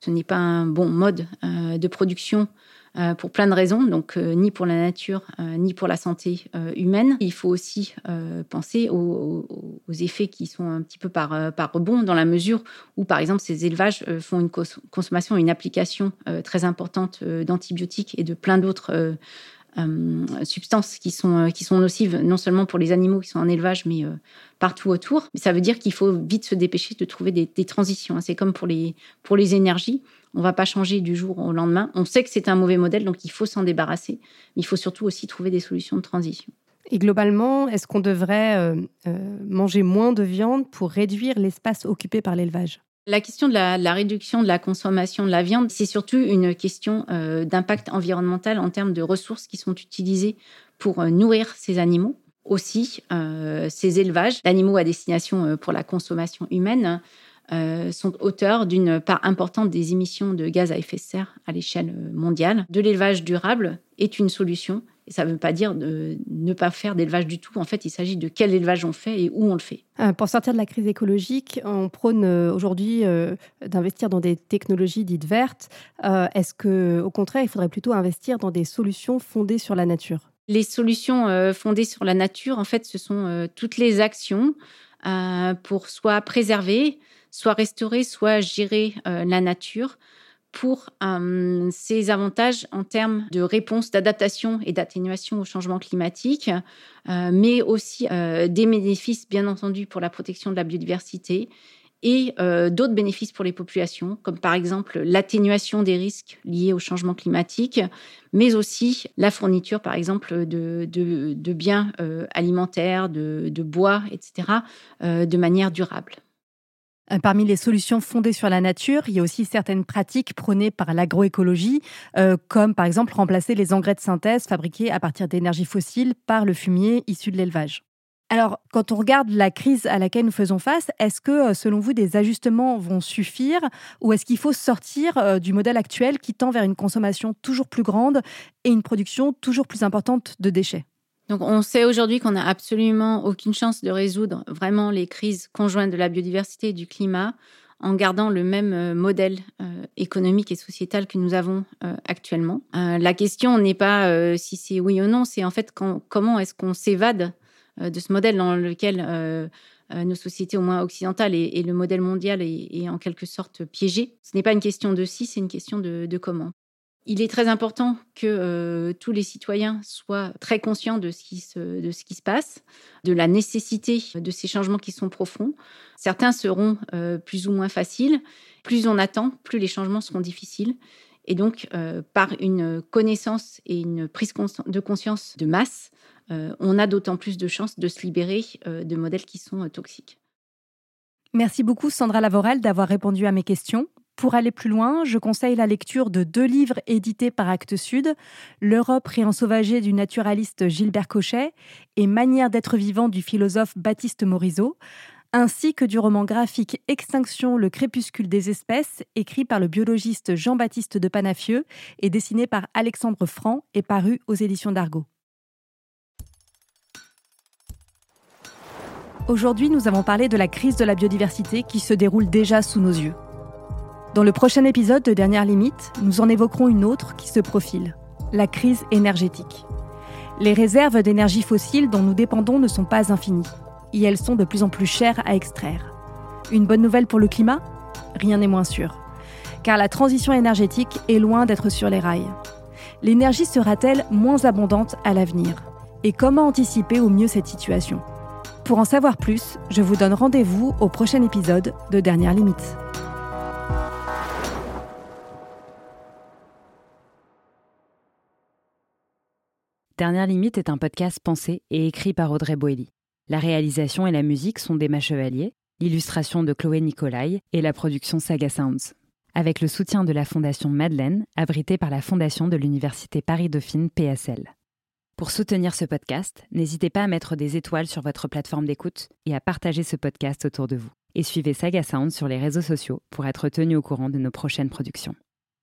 [0.02, 2.48] Ce n'est pas un bon mode euh, de production
[2.96, 5.98] euh, pour plein de raisons, donc euh, ni pour la nature, euh, ni pour la
[5.98, 7.18] santé humaine.
[7.20, 7.96] Il faut aussi
[8.50, 9.48] penser aux,
[9.90, 11.32] effets qui sont un petit peu par,
[11.74, 12.64] rebond, dans la mesure
[12.98, 16.12] où, par exemple, ces élevages font une consommation, une application
[16.44, 19.16] très importante d'antibiotiques et de plein d'autres
[20.44, 24.04] substances qui sont, nocives, non seulement pour les animaux qui sont en élevage, mais
[24.60, 25.28] partout autour.
[25.36, 28.18] Ça veut dire qu'il faut vite se dépêcher de trouver des, des transitions.
[28.18, 28.22] Hein.
[28.22, 30.02] C'est comme pour les, pour les énergies.
[30.34, 31.92] On ne va pas changer du jour au lendemain.
[31.94, 34.20] On sait que c'est un mauvais modèle, donc il faut s'en débarrasser.
[34.56, 36.52] Mais il faut surtout aussi trouver des solutions de transition.
[36.92, 38.76] Et globalement, est-ce qu'on devrait euh,
[39.08, 42.82] euh, manger moins de viande pour réduire l'espace occupé par l'élevage?
[43.06, 47.06] La question de la, réduction de la consommation de la viande, c'est surtout une question
[47.10, 50.38] euh, d'impact environnemental en termes de ressources qui sont utilisées
[50.78, 52.18] pour nourrir ces animaux.
[52.46, 53.00] Aussi,
[53.70, 57.00] ces élevages d'animaux à destination pour la consommation humaine
[57.52, 61.52] euh, sont auteurs d'une part importante des émissions de gaz à effet de serre à
[61.52, 62.66] l'échelle mondiale.
[62.70, 64.82] De l'élevage durable est une solution.
[65.08, 67.60] Et ça ne veut pas dire de ne pas faire d'élevage du tout.
[67.60, 69.84] En fait, il s'agit de quel élevage on fait et où on le fait.
[70.00, 73.04] Euh, pour sortir de la crise écologique, on prône euh, aujourd'hui
[73.66, 75.68] d'investir dans des technologies dites vertes.
[76.02, 80.32] Est-ce que, au contraire, il faudrait plutôt investir dans des solutions fondées sur la nature?
[80.48, 84.56] Les solutions fondées sur la nature, en fait, ce sont toutes les actions
[85.64, 87.00] pour soit préserver,
[87.34, 89.98] soit restaurer, soit gérer euh, la nature
[90.52, 96.52] pour euh, ses avantages en termes de réponse, d'adaptation et d'atténuation au changement climatique,
[97.10, 101.50] euh, mais aussi des bénéfices, bien entendu, pour la protection de la biodiversité
[102.06, 102.36] et
[102.70, 107.80] d'autres bénéfices pour les populations, comme par exemple l'atténuation des risques liés au changement climatique,
[108.34, 111.94] mais aussi la fourniture, par exemple, de, biens
[112.32, 114.60] alimentaires, de, bois, etc.,
[115.02, 116.16] de manière durable.
[117.12, 120.72] Euh, parmi les solutions fondées sur la nature, il y a aussi certaines pratiques prônées
[120.72, 121.82] par l'agroécologie,
[122.18, 126.46] euh, comme par exemple remplacer les engrais de synthèse fabriqués à partir d'énergie fossile par
[126.46, 127.84] le fumier issu de l'élevage.
[128.30, 131.80] Alors, quand on regarde la crise à laquelle nous faisons face, est-ce que, euh, selon
[131.80, 133.60] vous, des ajustements vont suffire
[134.02, 137.84] ou est-ce qu'il faut sortir du modèle actuel qui tend vers une consommation toujours plus
[137.84, 138.22] grande
[138.64, 140.86] et une production toujours plus importante de déchets?
[141.30, 145.92] Donc, on sait aujourd'hui qu'on n'a absolument aucune chance de résoudre vraiment les crises conjointes
[145.92, 147.34] de la biodiversité et du climat
[147.80, 152.62] en gardant le même euh, modèle euh, économique et sociétal que nous avons euh, actuellement.
[152.74, 156.74] la question n'est pas si c'est oui ou non, c'est en fait comment est-ce qu'on
[156.74, 157.34] s'évade
[157.80, 159.50] de ce modèle dans lequel
[159.94, 164.16] nos sociétés, au moins occidentales, et, le modèle mondial est, en quelque sorte piégé.
[164.24, 166.52] Ce n'est pas une question de si, c'est une question de comment.
[167.06, 171.40] Il est très important que euh, tous les citoyens soient très conscients de ce, qui
[171.40, 172.64] se, de ce qui se passe,
[173.04, 175.54] de la nécessité de ces changements qui sont profonds.
[175.98, 178.22] Certains seront euh, plus ou moins faciles.
[178.64, 180.76] Plus on attend, plus les changements seront difficiles.
[181.26, 184.34] Et donc, euh, par une connaissance et une prise
[184.66, 185.92] de conscience de masse,
[186.30, 190.18] on a d'autant plus de chances de se libérer de modèles qui sont toxiques.
[191.34, 193.88] Merci beaucoup Sandra Lavorel d'avoir répondu à mes questions.
[194.16, 198.16] Pour aller plus loin, je conseille la lecture de deux livres édités par Actes Sud,
[198.62, 201.54] L'Europe réensauvagée du naturaliste Gilbert Cochet
[201.98, 204.78] et Manière d'être vivant du philosophe Baptiste Morisot,
[205.34, 210.98] ainsi que du roman graphique Extinction, le crépuscule des espèces, écrit par le biologiste Jean-Baptiste
[211.00, 211.66] de Panafieux
[212.00, 215.06] et dessiné par Alexandre Franc et paru aux éditions d'Argo.
[219.28, 222.80] Aujourd'hui, nous avons parlé de la crise de la biodiversité qui se déroule déjà sous
[222.80, 223.14] nos yeux.
[224.14, 227.96] Dans le prochain épisode de Dernière Limite, nous en évoquerons une autre qui se profile,
[228.32, 229.66] la crise énergétique.
[230.40, 233.48] Les réserves d'énergie fossile dont nous dépendons ne sont pas infinies,
[233.92, 235.96] et elles sont de plus en plus chères à extraire.
[236.52, 237.60] Une bonne nouvelle pour le climat?
[238.16, 239.00] Rien n'est moins sûr,
[239.64, 242.30] car la transition énergétique est loin d'être sur les rails.
[243.02, 245.56] L'énergie sera-t-elle moins abondante à l'avenir?
[246.04, 248.00] Et comment anticiper au mieux cette situation?
[248.64, 252.78] Pour en savoir plus, je vous donne rendez-vous au prochain épisode de Dernière Limite.
[260.04, 262.90] Dernière Limite est un podcast pensé et écrit par Audrey Boelly.
[263.30, 268.20] La réalisation et la musique sont d'Emma Chevalier, l'illustration de Chloé Nicolai et la production
[268.20, 268.96] Saga Sounds.
[269.34, 274.54] Avec le soutien de la Fondation Madeleine, abritée par la Fondation de l'Université Paris-Dauphine PSL.
[275.16, 279.34] Pour soutenir ce podcast, n'hésitez pas à mettre des étoiles sur votre plateforme d'écoute et
[279.34, 280.92] à partager ce podcast autour de vous.
[281.16, 284.32] Et suivez Saga Sounds sur les réseaux sociaux pour être tenu au courant de nos
[284.32, 285.16] prochaines productions.